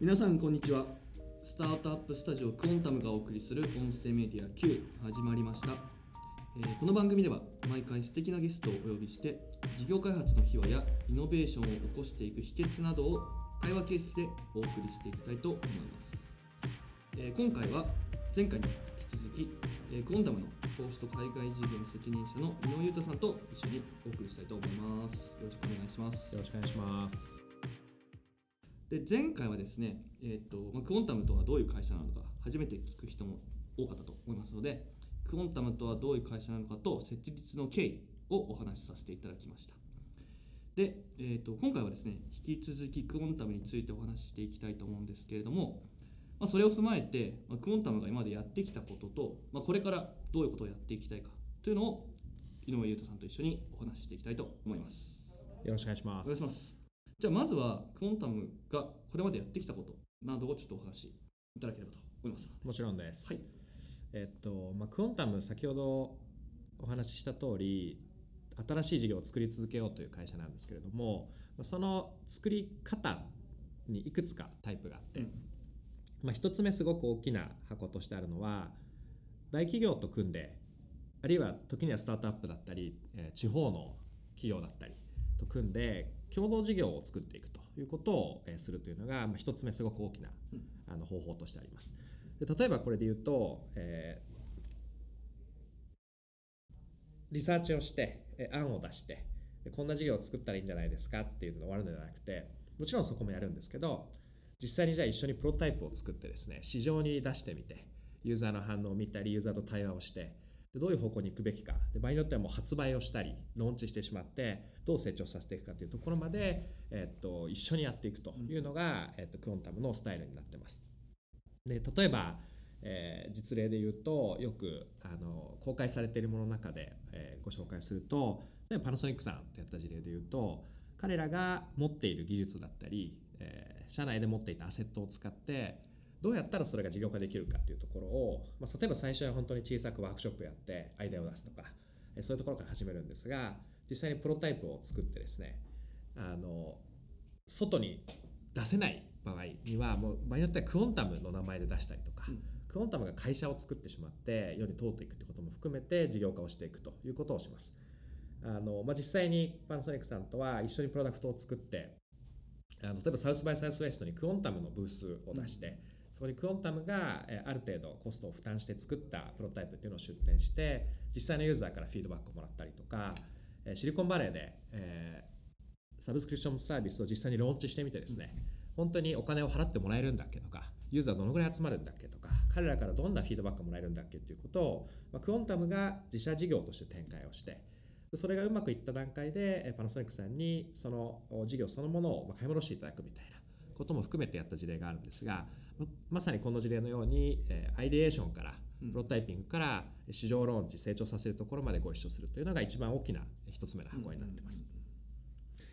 [0.00, 0.86] 皆さんこんにちは。
[1.44, 5.68] スタートアップスタジオクオンタムがお送りする音声メディア Q 始まりました、
[6.56, 7.38] えーこの番組では
[7.68, 9.38] 毎回素敵なゲストをお呼びして
[9.78, 13.20] 事業開発の秘話やイノベーションを起こしていく秘訣などを
[13.62, 16.12] 対話形式でお送りしていきたいと思います、
[17.16, 17.86] えー今回は
[18.34, 18.66] 前回に
[19.12, 19.48] 引き続き、
[19.92, 25.14] えークオンタムの投資と海外事業の責任者の井上裕太さんと一緒にお送りしたいと思います。
[25.14, 26.32] よろしくお願いします。
[26.32, 27.43] よろしくお願いします。
[28.90, 33.38] で前回はですね、えーとまあ、 quantum とはどういう会社なのか初めて聞く人も
[33.76, 34.84] 多かったと思いますので
[35.28, 39.74] quantum とはどういう会社なのかと設立の経緯をお話しさせていただきました。
[40.76, 42.16] で、えー、と今回はですね
[42.46, 45.82] 引き続き quantum についてお話ししていきたいと思うんですけれども、
[46.40, 51.30] まあ、それを踏まえて、まあ、 quantum が今までやってきたことと、まあ、これからどういうことをやっていきたいか
[51.62, 52.06] というのを
[52.66, 55.16] 井上裕太さんと一緒にお話ししていきたいと思います。
[55.64, 56.73] よろしくお願いします。
[57.18, 61.14] じゃあまずはクオンタムがこれまでやってきたことなどをちょっとお話し
[61.56, 62.50] いただければと思います。
[62.62, 63.32] もちろんです。
[63.32, 63.42] はい
[64.12, 66.16] えっと、まあ、クオンタム、先ほど
[66.78, 68.00] お話しした通り、
[68.66, 73.18] 新しい事業を作り続けようという会社なんですけれども、まあその作り方
[73.88, 75.32] にいくつかタイプがあって、うん
[76.22, 78.70] まあ、一つ目すごく大きな箱としてあるのは、
[79.50, 80.56] 大企業と組んで、
[81.22, 83.96] あるいは時にはスタートアップだったり、えー地方の
[84.36, 84.94] 企業だったり
[85.38, 90.60] と組んで、共同事業を作っていくということをえーするというのが、まあ、一つ目すごく大きなうん
[90.92, 91.94] あの方法としてあります。
[92.40, 94.34] で例えばこれで言うと、えー
[97.32, 99.24] リサーチをして、えー案を出して
[99.64, 102.48] でこんな事業を作ったらいいんじゃないですかっていうので終わるのではなくて
[102.78, 104.08] もちろんそこもやるんですけど
[104.60, 107.86] 実際にじゃあ一緒にプロトタイプを作ってですね市場に出してみて
[108.22, 110.34] ユーザーの反応を見たりユーザーと対話をして
[110.74, 120.84] でどういう方向に行くべきかで場合によってはもう発売をしたりローンチしてしまってどう成長させていくかというところまで、えっと一緒にやっていくというのが、えっとクオンタムのスタイルになってます。
[121.64, 122.36] で例えば、
[122.82, 130.64] えー実例で言うとよくあの公開されているものの中で、えーご紹介すると例えばパナソニックさんってやった事例で言うと
[130.98, 135.78] 彼らが持っている技術だったり、えー社内で持っていたアセットを使って
[136.24, 141.64] どうやったらそれが事業化できるかというところを、まあ、例えば最初は本当に小さくワークショップやってアイデアを出すとか
[142.16, 143.56] えーそういうところから始めるんですが
[143.90, 145.60] 実際にプロトタイプを作ってですね
[146.16, 146.78] あの
[147.46, 148.02] 外に
[148.54, 152.38] 出せない場合にはもう場合によってはクオンタムの名前で出したりとか、うん。
[152.68, 157.76] クオンタムが会社を作ってしまって世に通っていくということも含めて事業化をしていくということをします。
[158.44, 161.96] あの、まあ、実際にパナソニックさんとは一緒にプロダクトを作って
[162.82, 165.78] あの例えば South by Southwest に quantum のブースを出して、
[166.14, 173.16] そこに quantum がある程度コストを負担して作ったプロトタイプっていうのを出展して実際のユーザーからフィードバックをもらったりとか
[173.74, 175.24] シリコンバレーで、え
[175.98, 178.34] サブスクリプションサービスを実際にローンチしてみてですね、
[178.76, 187.58] 本当にお金を払ってもらえるんだっけとか、ユーザーどのぐらい集まるんだっけとか、彼らからどんなフィードバックをもらえるんだっけということを、まあ、 quantum が自社事業として展開をして、
[188.12, 193.38] それがうまくいった段階で、パナソニックさんにその事業そのものを買い戻していただくみたいな
[193.74, 195.46] ことも含めてやった事例があるんですが、
[195.78, 198.90] ままさにこの事例のように、えーアイデエーションから、うん。
[198.90, 203.20] プロトタイピングから市場ローンチ、成長させるところまでご一緒するというのが一番大きな
[203.50, 204.66] 一つ目の箱になってます。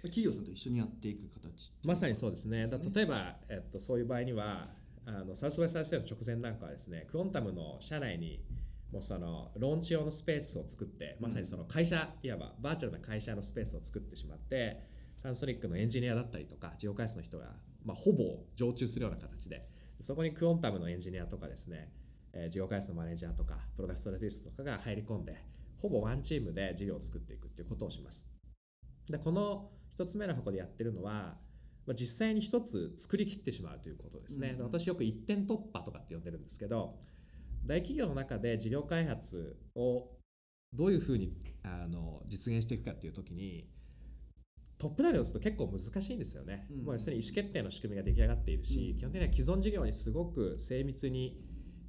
[0.03, 2.67] 企業さんと一緒にやっていく形まさにそうですね。
[2.93, 4.69] 例えば、えっと、そういう場合には、
[5.05, 8.43] あのサウスウェスターステの直前なんかはですね、クオンタムの社内に
[8.91, 14.81] もうそのローンチ用のスペースを作って、まさにその会社、いわばバーチャルな会社のスペースを作ってしまって、
[15.21, 17.45] パナソニックのエンジニアだったりとか、事業開発の人が、
[17.85, 18.23] まあ、ほぼ
[18.55, 19.67] 常駐するような形で、
[20.01, 21.91] そこにクオンタムのエンジニアとかですね、
[22.33, 25.43] えー事業開発のマネージャーとか、プロダクトストラテジストとかが入り込んで、
[25.77, 28.31] ほぼワンチームで事業を作っていくっていうことをします。
[29.09, 31.37] でこの一つ目の箱でやってるのは、
[31.85, 36.95] まあ、実際に一つ作り切ってしまうということですね、うんうん私よく一点突破とかって呼んでるんですけど
[37.65, 40.07] 大企業の中で事業開発を
[40.73, 41.33] どういうふうに
[41.63, 43.67] あの実現していくかっていう時に
[44.81, 46.85] トップダウンをすると結構難しいんですよね、うん。
[46.85, 48.97] もう要するに意思決定の仕組みが出来上がっているし、うん。
[48.97, 51.39] 基本的には既存事業にすごく精密に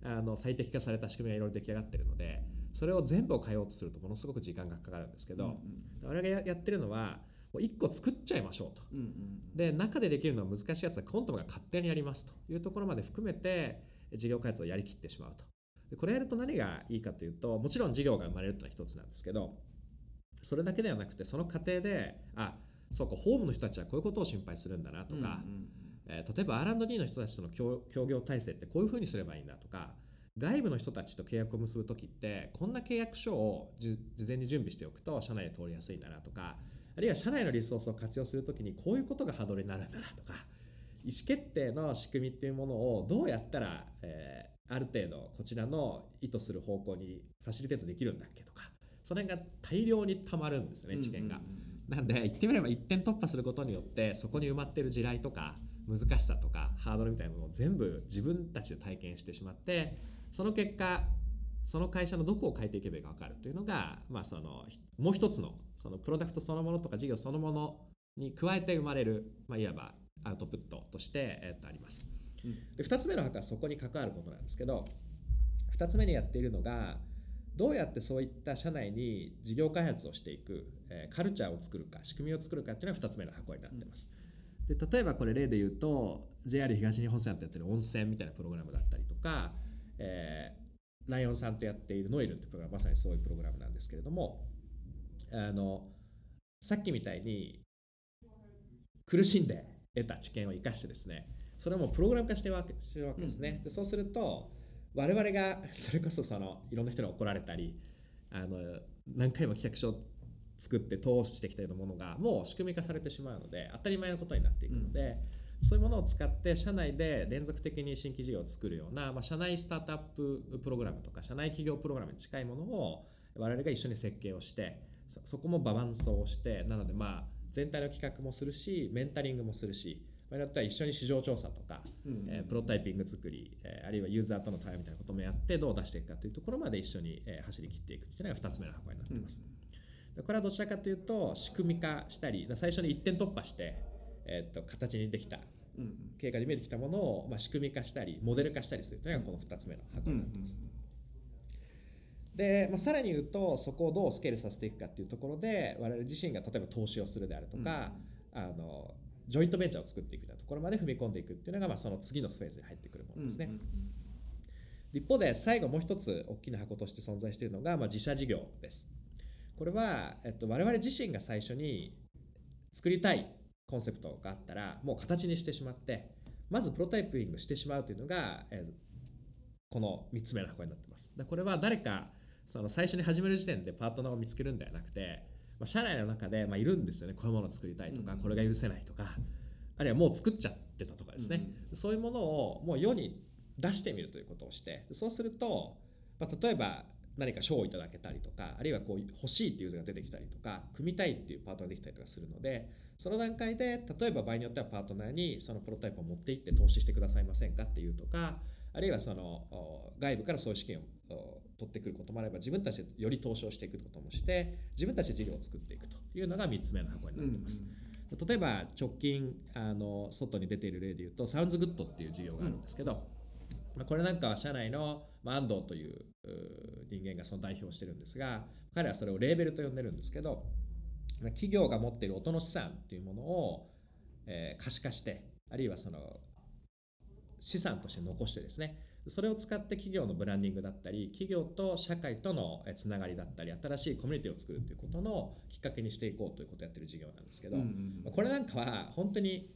[0.04, 2.42] あの最適化された仕組みがいろいろ出来上がっているので
[2.74, 5.58] それを全部を変えようとするとものすごく時間がかかるんですけど、うん
[6.04, 7.20] 我々がややってるのは
[7.52, 8.82] もう1個作っちゃいましょうと。
[8.92, 9.06] うんうん
[9.54, 13.82] で中でできるのは難しいやつはコントムが勝手にやりますというところまで含めて
[14.14, 15.44] 事業開発をやりきってしまうと。
[15.90, 19.58] でこれやると何がいいかというともちろん事業が生まれるというのは一つなんですけど
[20.40, 22.56] それだけではなくてその過程であ
[22.92, 25.38] そうかホームの人たちはこういうことを心配するんだなとか、うんうん
[26.06, 29.94] えー例えば R&D の人たちとの協協業体制ってこういうふうにすればいいんだとか
[30.36, 36.56] 外部の人たちと契約を結ぶときってこんな契約書をじ事前に準備しておくと社内で通りやすいんだなとか
[36.96, 40.38] あるいは社内のリソースを活用するときにこういうことがハードルになるんだなとか
[41.04, 48.70] 意思決定の仕組みっていうものをどうやったら、えーある程度こちらの意図する方向にファシリテートできるんだっけとか
[49.02, 51.36] それが大量にたまるんですね知見が。
[51.36, 51.61] うんうん
[51.92, 55.56] なんで言ってみれば一点突破することによってそこに埋まっている地雷とか
[55.86, 59.98] 難しさとかハードルみたいなものを全部自分たちで体験してしまって
[60.30, 61.02] その結果
[61.64, 64.64] その会社のどこを変えていけばいいか分かるというのが、まあ、その
[64.98, 67.76] もう一つのそのプロダクトそのものとか事業そのもの
[68.16, 69.92] に加えて生まれる、まあ、いわば
[70.24, 72.06] アウトプットとして、えっとあります。
[72.44, 74.84] うんで2つ目の箱はそこに関わることなんですけど
[75.78, 76.96] 2つ目にやっているのが
[77.54, 84.10] どうやってそういった社内に事業開発をしていく、えーカルチャーを作るか仕組みを作るかっていうのが2つ目の箱になってます。
[84.68, 89.52] で例えばこれ例で言うと JR 東日本さんとやってる温泉みたいなプログラムだったりとか、
[89.98, 90.62] えー
[91.08, 94.40] ライオンさんとやっているノイルってプログラムまさにそういうプログラムなんですけれども
[95.32, 95.82] あの
[96.60, 97.60] さっきみたいに
[99.06, 101.26] 苦しんで得た知見を生かしてですね
[101.58, 104.50] それをもうプログラム化してるわけしてるわけですね、でそうすると
[104.94, 107.78] 我々がそれこそそのいろんな人に怒られたり
[108.30, 108.58] あの
[109.16, 110.00] 何回も企画書を
[110.62, 115.16] 作って通してきたようなものがもう仕組み化されてしまうので当たり前のことになっていくので、
[115.60, 130.00] そういうものを使って社内で連続的に新規事業を作るような、まあ、社内スタートアッププログラムとか社内企業プログラムに近いものを我々が一緒に設計をしてそそこもバランスをしてなのでまあ全体の企画もするしメンタリングもするし
[130.30, 139.44] 場合によっては一緒に市場調査とか、うんえープロトタイピング作り、えーあるいはユーザーとの対話みたいなこともやってどう出していくかというところまで一緒に、えー走り切っていくというのが2つ目の箱になっています。
[139.71, 139.71] で
[140.20, 143.74] これはどちらかというと仕組み化したり最初に一点突破して、
[144.26, 145.38] えーっと形にできた
[145.78, 150.58] うんうん経過に見えてきたものを、まあ、仕組み化したりモデル化したりするというのがこの2つ目の箱うんになっています。
[152.36, 157.92] で、まあ、さらに言うとそこをどうスケールさせていくかっていうところで我々自身が例えば投資をするであるとか、
[158.32, 158.94] あの
[159.28, 163.46] ジョイントベンチャーを作っていくようなところまで踏み込んでいくっていうのが、まあ、その次のフェーズに入ってくるものですね。
[163.46, 163.60] うんうん
[164.94, 168.90] 一方で最後もう一つ大きな箱として存在しているのが、まあ、自社事業です。
[169.62, 171.96] これは、えっと、我々自身が最初に
[172.72, 173.32] 作りたい
[173.70, 176.10] コンセプトがあったらもう形にしてしまって
[176.50, 178.72] まずプロタイピングしてしまうというのが、えー
[179.70, 181.16] この3つ目の箱になってます。
[181.16, 182.08] でこれは誰か
[182.44, 185.22] その最初に始める時点でパートナーを見つけるんではなくて、
[185.58, 187.14] まあ、社内の中で、まあ、いるんですよね。
[187.14, 188.18] こういうものを作りたいとか、うん。
[188.18, 189.04] これが許せないとか
[189.78, 193.22] あるいはもう作っちゃってたとかですね、そういうものをもう世に
[193.58, 195.78] 出してみるということをしてそうすると、
[196.20, 196.84] まあ、例えば
[197.16, 208.36] 何か賞をいただけたりとかあるいはこう欲しいっていう図が出てきたりとか組みたいっていうパートナーができたりとかするのでその段階で例えば場合によってはパートナーにそのプロトタイプを持って行って投資してくださいませんかっていうとか
[208.74, 210.80] あるいはそのお外部からそういう資金を
[211.10, 217.62] お取ってくることもあれば自分たちでより投資をしていくこともして自分たちで事業を作っていくというのが3つ目の箱になっています。
[218.28, 223.06] 例えば直近あの外に出ている例で言うとサウンズグッドっていう事業があるんですけど、
[223.76, 225.94] まあ、これなんかは社内の、まあ、安藤という
[226.90, 230.44] 人間がその代表をしてるんですが彼はそれをレーベルと呼んでるんですけど
[231.20, 233.70] まあ企業が持っている音の資産っていうものを、
[234.26, 235.98] えー可視化してあるいはその
[237.40, 238.78] 資産として残してですね
[239.08, 247.56] それを使って企業のブランディングだったり企業と社会とのえーつながりだったり新しいコミュニティを作るということのきっかけにしていこうということをやってる事業なんですけど、
[248.14, 249.50] これなんかは本当に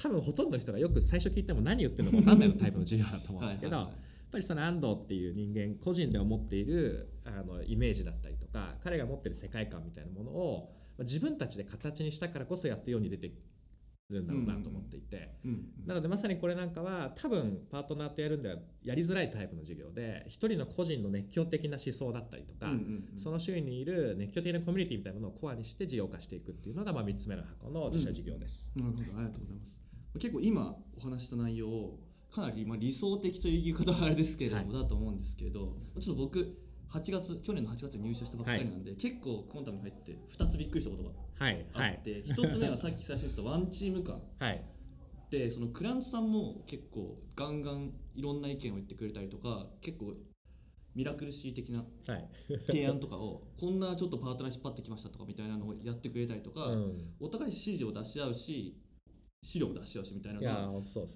[0.00, 13.32] 多分ほとんどの人がよく最初聞いても何言ってるのか分かんないようなタイプの授業だと思うんですけどはいやっぱりその安藤っていう人間個人で思っているあのイメージだったりとか彼が持ってる世界観みたいなものをまあ自分たちで形にしたからこそやって世に出て
[14.08, 15.34] るんだろうなと思っていて。
[15.44, 28.72] うんなのでまさにこれなんかは多分パートナーとやるんではやりづらいタイプの授業で一人の個人の熱狂的な思想だったりとか、うんうんうんその周囲にいる熱狂的なコミュニティみたいなものをコアにして事業化していくっていうのがまあ3つ目の箱の自社事業です。
[28.76, 29.79] なるほどありがとうございます
[30.14, 32.00] 結構今お話しした内容を
[32.34, 36.58] かなりまあ理想的という言い方はあれですけれども、だと思うんですけれどちょっと僕
[36.90, 41.66] 8月去年の8月に入社したばっかりなんで、結構コンタムに入って2つびっくりしたことがはい。
[41.72, 41.90] はい。
[41.96, 44.20] あって、1つ目はさっき最初に言ったワンチーム感。
[44.38, 44.64] はい。
[45.30, 50.14] でそのクライアントさんも結構ガンガンいろんな意見を言ってくれたりとか結構
[50.96, 52.28] ミラクルシー的なはい。
[52.66, 57.14] 提案とかをこんなちょっとパートナー引っ張ってきましたとかみたいなのをやってくれたりとか、うん。
[57.20, 58.76] お互い指示を出し合うし
[59.42, 60.68] 資料を出し合うしみたいないのやが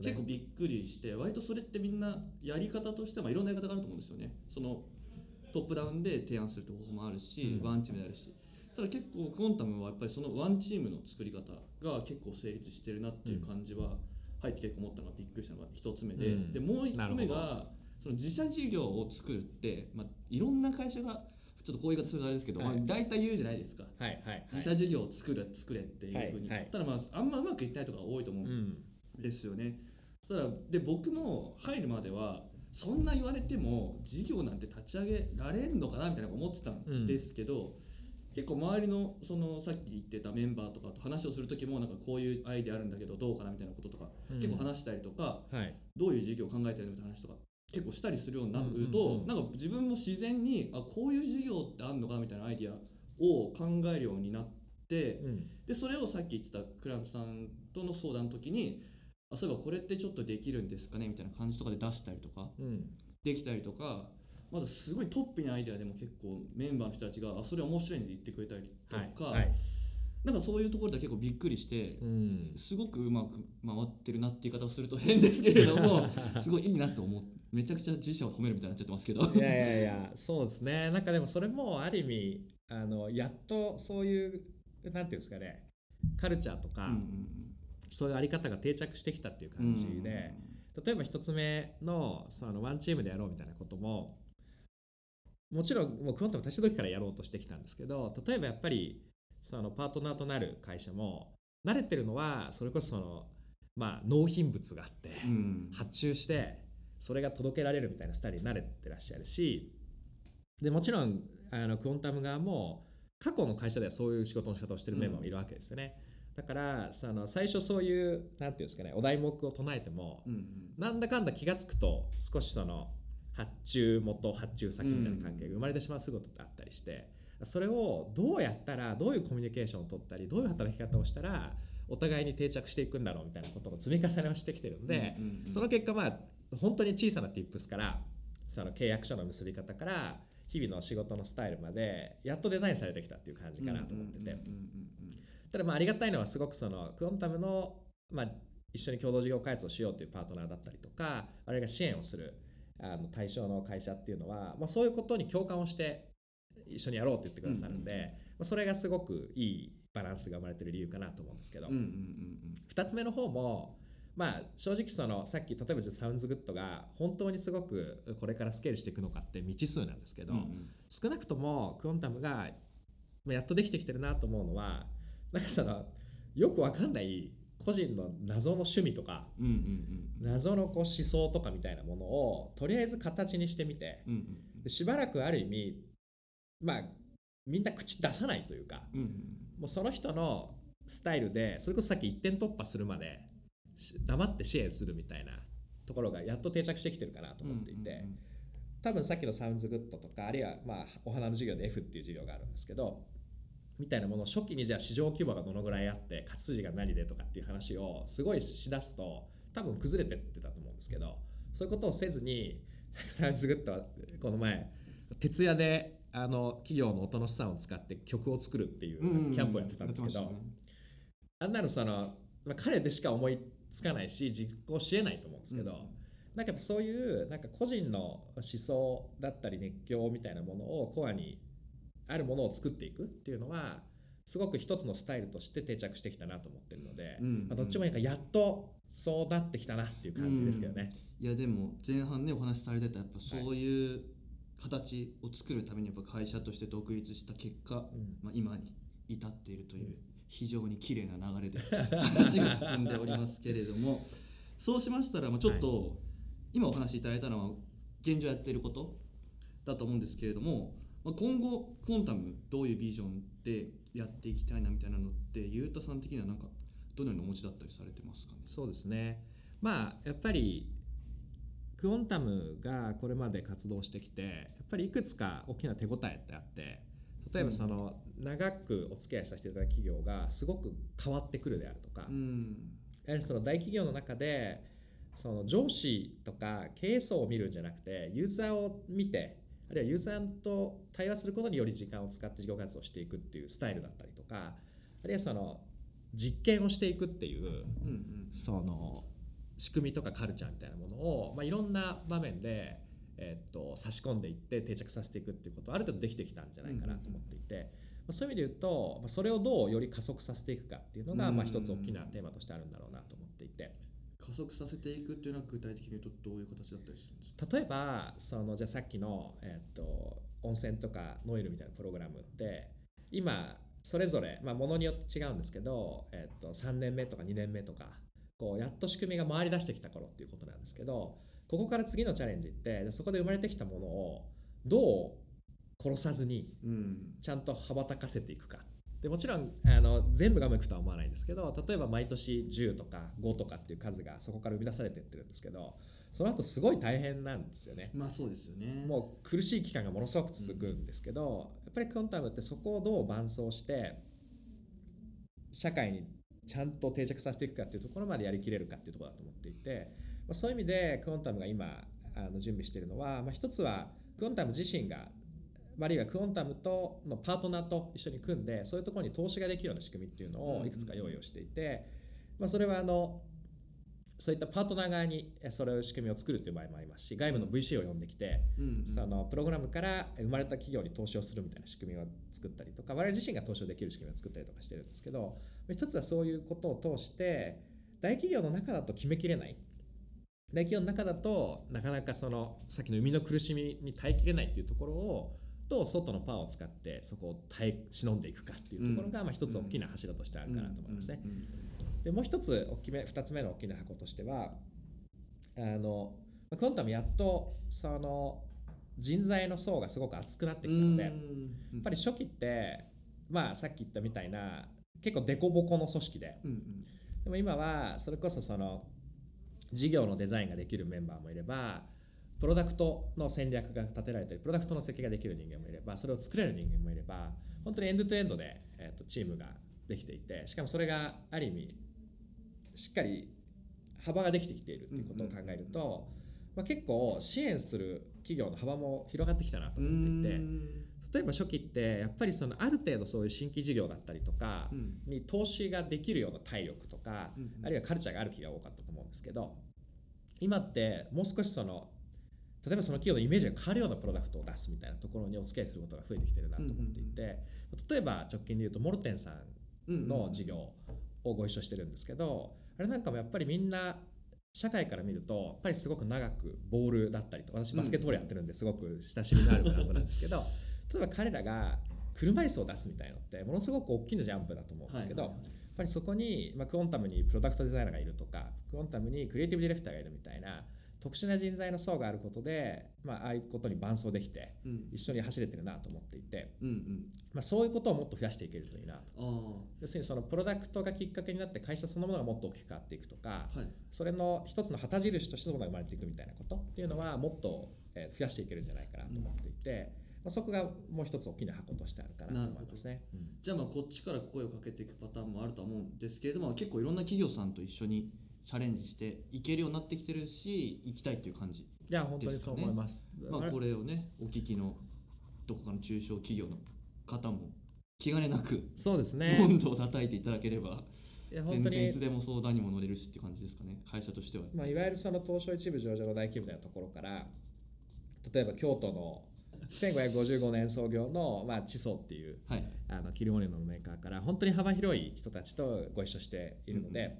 [0.02, 0.10] ね。
[0.10, 4.32] 結構びっくりして割とそれってみんなやり方としてはまあいろんなやり方があると思うんですよね。
[4.48, 4.82] その
[5.52, 7.68] トップダウンで提案するって方法もあるし、うん。
[7.68, 8.32] ワンチームであるし。
[8.74, 13.98] ただ結構クオンタムはやっぱりそのワンチームの作り方が結構成立してるなっていう感じは
[14.42, 16.52] 入って結構思ったのがびっくりしたのが一つ目で、うん。
[16.52, 17.66] でもう一個目なが
[18.00, 21.22] その自社事業を作るって、まあ、いろんな会社が
[21.64, 22.76] ちょっとこういう言い方するとあれですけど、はい。
[22.76, 23.84] まあ、大体言うじゃないですか。
[23.98, 24.46] はいはいはい。
[24.52, 28.50] 自社事業を作る作れっていうふうに、ただまああんまうまくいってないとかが多いと思ううん。
[28.50, 28.76] ん
[29.18, 29.74] ですよね。
[30.28, 37.74] ただで僕も入るまではそんな言われても事業なんて立ち上げられんのかなみたいな思ってたんですけど、
[38.34, 44.36] 結構周りのそのさっき言ってたメンバーとかと話をする時もなんかこういうアイデアあるんだけどどうかなみたいなこととか、うん。
[44.38, 45.74] 結構話したりとかはい。
[45.96, 47.34] どういう事業を考えてるみたいな話とか
[47.72, 49.26] 結構したりするようになると、うんうんうん。
[49.26, 54.48] なんか自分も自然にあこういう事業ってあるのかみたいなアイデアを考えるようになっ
[54.88, 55.46] てうん。
[55.66, 58.84] でそれをさっき言ってたクランクさんとの相談の時に
[59.30, 61.08] あそういえばこれってちょっとできるんですかね？
[61.08, 62.84] みたいな感じとかで出したりとかうん。
[63.24, 64.08] できたりとか
[64.52, 69.40] まだすごいトップにアイデアでも結構メンバーの人たちがあそれ面白いんで言ってくれたりとか、はい。
[69.40, 69.52] はい
[70.24, 72.52] なんかそういうところで結構びっくりしてう、ん。
[72.56, 73.32] すごくうまく
[73.64, 76.06] 回ってるなっていう言い方をすると変ですけれども
[76.40, 79.22] すごいいいなと思ってめちゃくちゃ自社を褒めるみたいになっちゃってますけど。
[79.34, 80.90] いやいやいやそうですね。
[80.90, 84.42] なんかでもそれもある意味あのやっとそういう
[84.84, 85.68] なんていうんですかね
[86.16, 87.44] カルチャーとか、うんうん
[87.90, 90.34] そういうあり方が定着してきたっていううん感じで、
[90.84, 94.18] 例えば一つ目のそのワンチームでやろうみたいなことも
[95.52, 99.00] もちろんもうクオンタム立ち時からやろうとしてきたんですけど例えばやっぱり
[99.44, 101.34] そのパートナーとなる会社も
[101.66, 103.26] 慣れてるのはそれこそその
[103.76, 105.68] まあ納品物があって、うん。
[105.70, 106.58] 発注して
[106.98, 109.70] それが届けられるみたいなスタイルに慣れてらっしゃるし
[110.62, 111.20] でもちろん
[111.50, 112.86] あのクオンタム側も
[113.18, 115.94] 過去の会社ではそういう仕事の仕方をしてるメンバーもいるわけですよね、
[116.34, 120.46] だからその最初そういうなんていうんですかねお題目を唱えても、うんうん。
[120.78, 122.88] なんだかんだ気がつくと少しその
[123.34, 127.10] 発注元発注先みたいな関係が生まれてしまう姿ってあったりして、
[127.44, 131.52] それをどうやったらどういうコミュニケーションを取ったりどういう働き方をしたら
[131.88, 136.18] お互いに定着していくんだろうみたいなことの積み重ねをしてきてるんで、うんうんうんその結果まあ
[136.60, 138.00] 本当に小さな tips から
[138.46, 144.36] その契約書の結び方から日々の仕事のスタイルまでやっとデザインされてきたっていう感じかなと思ってて、
[145.50, 147.74] ただまあありがたいのはすごくそのクオンタムの、
[148.10, 148.28] まあ、
[148.72, 152.34] 一緒に共同事業開発をしようというパートナーだったりとかあれが支援をする
[152.80, 156.13] あの対象の会社っていうのは、まあ、そういうことに共感をして
[156.68, 161.90] 一緒にやろうって言ってくださるんで、まあ、それがすごくいいバランスが生まれてる理由かなと思うんですけど、うんうんうん
[162.74, 163.78] 2つ目の方も
[164.16, 170.68] まあ正直そのさっき例えばじゃあサウンズグッドが本当にすごくこれからスケールしていくのかって未知数なんですけど、うんうん。
[170.88, 172.50] 少なくともクオンタムが
[173.24, 174.86] まあやっとできてきてるなと思うのは
[175.30, 175.86] なんかその
[176.34, 177.30] よくわかんない
[177.64, 179.26] 個人の謎の趣味とか
[180.20, 184.02] 謎のこう思想とかみたいなものをとりあえず形にしてみて
[184.66, 185.76] しばらくある意味
[186.64, 186.82] まあ
[187.46, 189.00] みんな口出さないというかうん。
[189.00, 189.10] うん
[189.58, 190.50] もうその人の
[190.86, 193.20] スタイルでそれこそさっき一点突破するまで
[193.76, 195.32] し黙って支援するみたいな
[195.86, 198.04] ところがやっと定着してきてるかなと思っていて、
[198.82, 203.02] 多分さっきのサウンズグッドとかあるいはまあお花の授業で F っていう授業があるんですけど
[203.78, 211.18] みたいなものを初期にじゃあ市場規模がどのぐらいあって勝ち筋が何でとかっていう話をすごいしだすと多分崩れてってたと思うんですけど
[211.52, 212.60] そういうことをせずに
[213.08, 213.80] サウンズグッドは
[214.20, 214.70] この前
[215.18, 219.30] 徹夜であの企業の音の資産を使って曲を作るっていうんうんうん。
[219.30, 220.44] うキャンプをやってたんですけど、やってまし
[221.40, 222.14] あんなのその、
[222.46, 223.40] まあ、彼でしか思い
[223.72, 225.78] つかないし実行しえないと思うんですけど、うん。
[226.36, 227.98] なんかそういうなんか個人の
[228.36, 231.40] 思想だったり熱狂みたいなものをコアに
[232.06, 233.82] あるものを作っていくっていうのは
[234.24, 240.90] すごく一つのスタイルとして定着してきたなと思ってるので、うんまあ、どっちもいいかやっとそうなってきたなっていう感じですけどね。
[241.20, 244.02] いやでも前半ねお話しされてたやっぱそういう
[244.60, 248.16] 形を作るためにやっぱ会社として独立した結果、うん。
[248.22, 248.72] まあ、今に
[249.08, 249.96] 至っているという
[250.28, 251.58] 非常に綺麗な流れで
[251.96, 254.04] 話が進んでおりますけれども
[254.56, 256.00] そうしましたらまあちょっと
[256.52, 257.54] 今お話しいただいたのは
[258.00, 258.96] 現状やっていること
[259.64, 266.48] だと思うんですけれども、まあ、今後クォンタムどういうビジョンでやっていきたいなみたいなのってゆうたさん的にはなんか
[266.96, 268.40] どのようにお持ちだったりされてますかね？
[268.44, 269.22] そうですね。
[269.60, 270.68] まあやっぱり
[271.76, 274.28] クオンタムがこれまで活動してきてや
[274.64, 276.82] っぱりいくつか大きな手応えってあって
[277.32, 282.56] 例えばその長くお付き合いさせていただく企業がすごく変わってくるであるとか、うん。
[283.20, 284.62] その大企業の中で
[285.14, 289.36] その上司とか経営層を見るんじゃなくてユーザーを見て
[289.70, 294.52] あるいはユーザーと対話することにより時間を使って事業活動をしていくっていうスタイルだったりとかあ
[295.04, 295.60] るいはその
[296.14, 298.30] 実験をしていくっていううんうん。
[298.32, 299.04] その
[299.64, 302.78] 仕組みとかカルチャーみたいなものを、まあ、いろんな場面で、
[303.16, 307.70] えっと差し込んでいって定着させていくっていうことはある程度できてきたんじゃないかなと思っていて、
[308.06, 313.74] まあ、そういう意味で言うと、まあ、それをどうより加速させていくかっていうのが、まあ、一つ大きなテーマとしてあるんだろうなと思っていて。
[314.20, 317.46] 加速させていくっていうのは具体的に言うとどういう形だったりするんですか？
[317.58, 322.70] 例えばそのじゃあさっきの、えっと温泉とかノイルみたいなプログラムって
[323.10, 327.84] 今それぞれ、まあ、ものによって違うんですけど、えっと3年目とか2年目とか
[328.44, 331.16] こうやっと仕組みが回り出してきた頃っていうことなんですけど
[331.48, 334.24] ここから次のチャレンジってそこで生まれてきたものを
[334.66, 335.12] どう
[335.82, 336.96] 殺さずにうん。
[337.22, 338.58] ちゃんと羽ばたかせていくか。
[339.02, 345.74] でもちろんあの全部がうまくとは思わないんですけど例えば毎年10とか5とかっていう数がそこから生み出されていってるんですけど
[346.10, 347.90] その後すごい大変なんですよね。
[347.94, 348.86] まあそうですよね。
[348.86, 353.96] もう苦しい期間がものすごく続くんですけど、やっぱりクオンタムってそこをどう伴走して
[355.52, 356.06] 社会に
[356.46, 359.88] ちゃんと定着させていくかっていうところまでやりきれるかっていうところだと思っていて、
[360.26, 361.84] まあ、そういう意味でクオンタムが今
[362.16, 365.08] あの準備しているのは、まあ、一つはクオンタム自身が
[365.80, 371.84] あるいはクオンタムとのパートナーと一緒に組んでそういうところに投資ができるような仕組みっていうのをいくつか用意をしていて、
[372.38, 373.20] まあ、それはあの
[374.16, 378.40] そういったパートナー側にえそれを仕組みを作るという場合もありますし外部の VC を呼んできて、
[378.86, 385.36] そのプログラムから生まれた企業に投資をするみたいな仕組みを作ったりとか我々自身が投資をできる仕組みを作ったりとかしてるんですけど
[385.72, 387.58] 一つはそういうことを通して
[388.00, 389.56] 大企業の中だと決めきれない。
[390.52, 395.36] 大企業の中だとなかなかそのさっきの生みの苦しみに耐えきれないっていうところを
[395.68, 401.20] どう外のパワーを使ってそこを耐え忍んでいくかっていうところが、まあ一つ大きな柱としてあるかなと思いますね。
[401.24, 401.30] うん。
[401.30, 402.02] うん。
[402.04, 404.52] でもう一つ大きめ2つ目の大きな箱としては
[405.56, 406.12] あの
[406.50, 408.42] まあクオンタムやっとその
[408.98, 411.82] 人材の層がすごく厚くなってきたので、やっうん。
[411.82, 412.84] ぱり初期って
[413.30, 414.68] まあさっき言ったみたいな
[415.04, 416.36] 結構デコボコの組織で。
[416.44, 416.80] うんうん。
[417.24, 418.84] でも今はそれこそその
[419.72, 421.82] 事業のデザインができるメンバーもいれば
[422.40, 427.30] プロダクトの戦略が立てられたりプロダクトの設計ができる人間もいればそれを作れる人間もいれば
[427.64, 429.46] 本当にエンドトゥエンドで、えー、とチームが
[429.88, 431.74] できていてしかもそれがある意味
[432.74, 433.28] しっかり
[434.04, 436.08] 幅ができてきているということを考えると、
[436.54, 440.40] まあ、結構支援する企業の幅も広がってきたなと思っていて
[441.14, 444.94] 例えば初期ってやっぱりそのある程度そういう新規事業だったりとかうん。
[445.06, 449.54] に投資ができるような体力とか、うんあるいはカルチャーがある企業が多かったと思うんですけど
[450.40, 451.88] 今ってもう少しその
[452.66, 457.38] 例えばその企業のイメージが変わるようなプロダクトを出すみたいなところにお付き合いすることが増えてきてるなと思っていて、
[457.90, 459.32] 例えば直近で言うとモルテンさ
[459.88, 460.56] んの事業
[461.24, 463.96] をご一緒してるんですけど、あれなんかもやっぱりみんな
[464.52, 470.42] 社会から見るとやっぱりすごく長くボールだったりと私バスケットボールやってるんですごく親しみのあるブランドなんですけど、
[470.92, 471.78] 例えば彼らが
[472.14, 475.32] 車椅子を出すみたいなのってものすごく大きなジャンプだと思うんですけど、やっ
[475.76, 480.64] ぱりそこに、まあ、クオンタムにプロダクトデザイナーがいるとかクオンタムにクリエイティブディレクターがいるみたいな
[481.04, 484.88] 特殊な人材の層があることで、まあ、ああいうことに伴走できてうん。
[484.90, 487.04] 一緒に走れてるなと思っていて、うんうん。
[487.34, 489.00] まあ、そういうことをもっと増やしていけるといいなと。
[489.82, 493.66] 要するにそのプロダクトがきっかけになって会社そのものがもっと大きく変わっていくとかはい。
[493.90, 499.92] それの一つの旗印としてそのものが生まれていくみたいなことっていうのはもっとえー増やしていけるんじゃないかなと思っていて、
[500.24, 503.02] まあ、そこがもう一つ大きな箱としてあるかなと思いますね。
[503.12, 508.10] うんじゃあまあこっちから声をかけていくパターンもあるとは思うんですけれども結構いろんな企業さんと一緒に
[508.42, 513.06] チャレンジしていけるようになってきてるし行きたいっていう感じ、いや本当にそう思います。
[513.30, 514.76] まあ、これをねお聞きの
[515.46, 516.56] どこかの中小企業の
[517.04, 517.50] 方も
[517.98, 519.38] 気兼ねなくそうですね。
[519.42, 520.82] 温度を叩いていただければ
[521.30, 524.44] 全然いつでも相談にも乗れるしっていう感じですかね会社としては。
[524.54, 527.26] まあ、いわゆるその東証一部上場の大規模なところから
[528.32, 529.22] 例えば京都の
[529.70, 532.64] 1555年創業の、まあ、地層っていうはい。
[532.88, 537.18] あの着るもののメーカーから本当に幅広い人たちとご一緒しているので、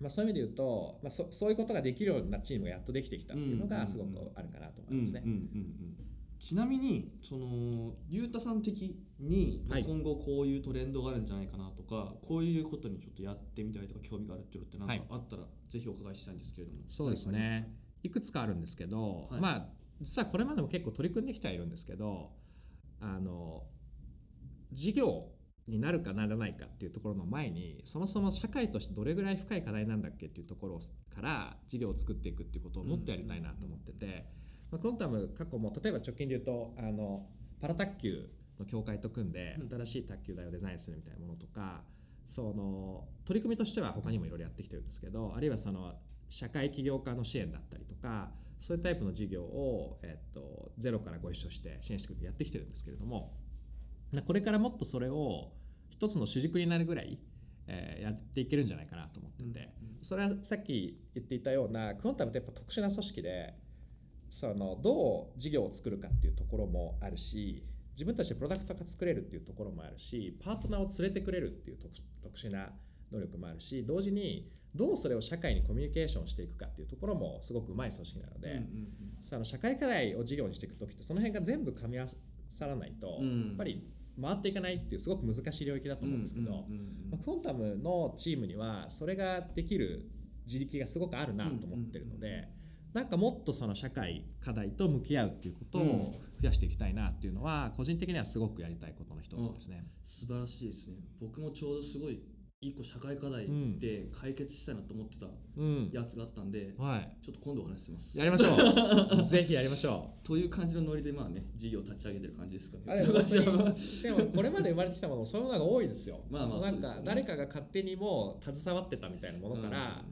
[0.00, 5.22] まあ、そういう意味で言うと、まあ、そそういうことができるようなチームがやっとできてきたっていうのうんうんうんがすごくあるかなと思うんうんうんいますね。
[5.24, 5.96] うん。
[6.38, 14.98] ちなみにそのゆうたさん的に今後こういうトレンドがあるんじゃないかなとか、こういうことにちょっとやってみたいとか興味があるっていうのって何はい。
[15.00, 17.70] かあったらぜひお伺いしたいんですけれども、そうですね。
[18.02, 19.40] いくつかあるんですけど、はい。
[19.42, 19.68] まあ
[20.00, 22.30] 実はこれまでも結構取り組んできてはいるんですけど
[23.00, 23.64] あの
[24.72, 25.28] 事業
[25.66, 30.78] になるかならないかっていうところの前にそもそも社会としてどれぐらい深い課題なんだっけっていうところ
[31.14, 34.26] から事業を作っていくっていうことをもっとやりたいなと思ってて、
[34.70, 37.26] まあ、コンタム過去も例えば直近で言うとあの
[37.60, 39.68] パラ卓球の協会と組んでうん。
[39.68, 41.82] 新しい卓球台をデザインするみたいなものとか、
[42.26, 45.94] その取り組みとしては他にもいろいろやってきてるんですけどあるいはその
[46.28, 53.32] 社会起業家の支援だったりとかそういうタイプの事業を、えっと、ゼロからご一緒して支援してくれてやってきてるんですけれども
[54.12, 55.52] まあこれからもっとそれを
[55.88, 57.18] 一つの主軸になるぐらい、
[57.66, 63.54] えーやっていけるんじゃないかなと思ってて、それはさっき言っていたようなクオンタムってやっぱ特殊な組織で
[64.30, 71.92] そのどう事業を作るかっていうところもあるし自分たちでプロダクトが作れるっていうところもあるしパートナーを連れてくれるっていう特
[72.22, 72.70] 特殊な
[73.12, 78.64] 能力もあるし同時にどうそれを社会にコミュニケーションしていくかっていうところもすごくうまい組織なので、うんうん
[79.22, 82.08] その社会課題を事業にしていく時ってその辺が全部噛み合わ
[82.48, 83.48] さらないと、うん。
[83.48, 83.86] やっぱり
[84.18, 90.08] 回っていかないっていうすごく難しい領域だとうん思うんですけど、うんうんうんまあ、クォンタムのチームにはそれができる
[90.46, 92.48] 自力がすごくあるなと思ってるので、
[92.92, 95.82] なんかもっとその社会課題と向き合うっていうことを
[96.40, 99.84] 増やしていきたいなっていうのは個人的にはすごくやりたいことの一つですね。
[100.04, 100.96] 素晴らしいですね。
[101.20, 102.20] 僕もちょうどすごい
[102.62, 103.46] 一個社会課題
[103.78, 107.10] で解決したいなと思ってたうん、やつがあったんで、はい。
[107.22, 109.22] ちょっと今度お話ししますやりましょう。
[109.24, 110.26] ぜひやりましょう。
[110.26, 116.20] という感じのノリでまあね事業を立ち上げてる感じですかね でもこれまで生まれてきたものもそういうものが多いですよ。
[116.30, 120.04] まあまあなんそうですよねか誰かが勝手にもう携わってたみたいなものから、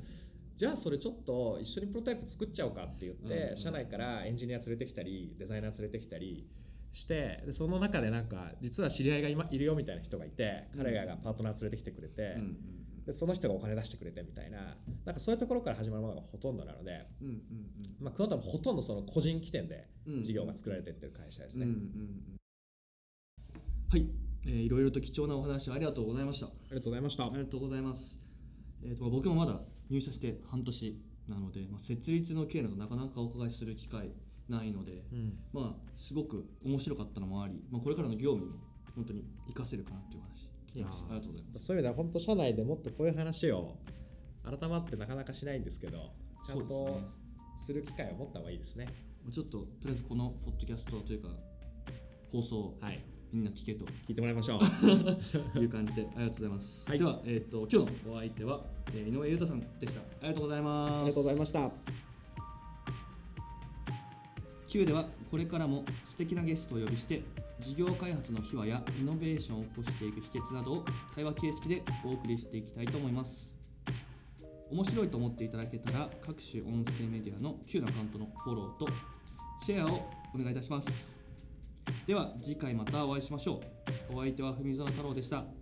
[0.57, 6.47] じゃあそれちょっと一緒にプロトタイプ作っちゃおうかって言って、うんうん社内からエンジニア連れてきたりデザイナー連れてきたり
[6.93, 12.57] してでその中でなんか実は知り合いが今いるよみたいな人がいて彼らがパートナー連れてきてくれて、うんうん
[13.09, 14.59] でその人がお金出してくれてみたいな
[15.07, 17.37] なんかそういうところから始まるものがほとんどなので、うんうん
[18.03, 21.65] まあ、クノータもほとんどその個人起点でうんうん事業が作られていってる会社ですね。
[21.65, 22.37] うんうんうん。
[23.91, 24.11] はい、
[24.47, 26.49] えーいろいろと貴重なお話ありがとうございました。
[26.49, 27.25] ありがとうございました。
[27.25, 27.31] あ。
[27.33, 28.19] りがとうございます。
[28.83, 34.11] えーとまあ僕もまだ入社して半年なので、まあ、設立の経緯などなかなかお伺いする機会
[34.49, 38.59] ないので、うんまあ、すごく面白かったのもあり、まあ、これからの業務にも
[38.95, 41.07] 本当に活かせるかなっていうお話聞きました。
[41.07, 41.67] ありがとうございます。
[41.67, 43.77] そういう意味では本当社内でもっとこういう話を
[44.45, 46.13] 改まってなかなかしないんですけど
[46.45, 47.21] ちゃんとです
[47.59, 48.87] する機会を持った方がいいですね。
[49.23, 51.29] まあちょっととりあえずこのポッドキャストというか
[52.33, 54.61] 放送をはい、みんな聞けと聞いてもらいましょう。
[55.61, 56.89] いう感じでありがとうございます。
[56.89, 60.01] はいでは、えー、と今日のお相手は、えー井上裕太さんでした。
[60.01, 60.93] ありがとうございます。
[60.93, 62.08] ありがとうございました。
[64.69, 67.23] Q ではこれからも素敵なゲストをお呼びして
[67.61, 73.51] 事業開発の秘話やイノベーションを起こしていく秘訣などを対話形式でお送りしていきたいと思います。
[74.71, 78.89] 面白いと思っていただけたら各種音声メディアの Q のアカウントのフォローと
[79.65, 81.17] シェアをお願いいたします。
[82.07, 83.63] では次回またお会いしましょ
[84.11, 84.17] う。
[84.17, 85.58] お相手は文園太郎でした。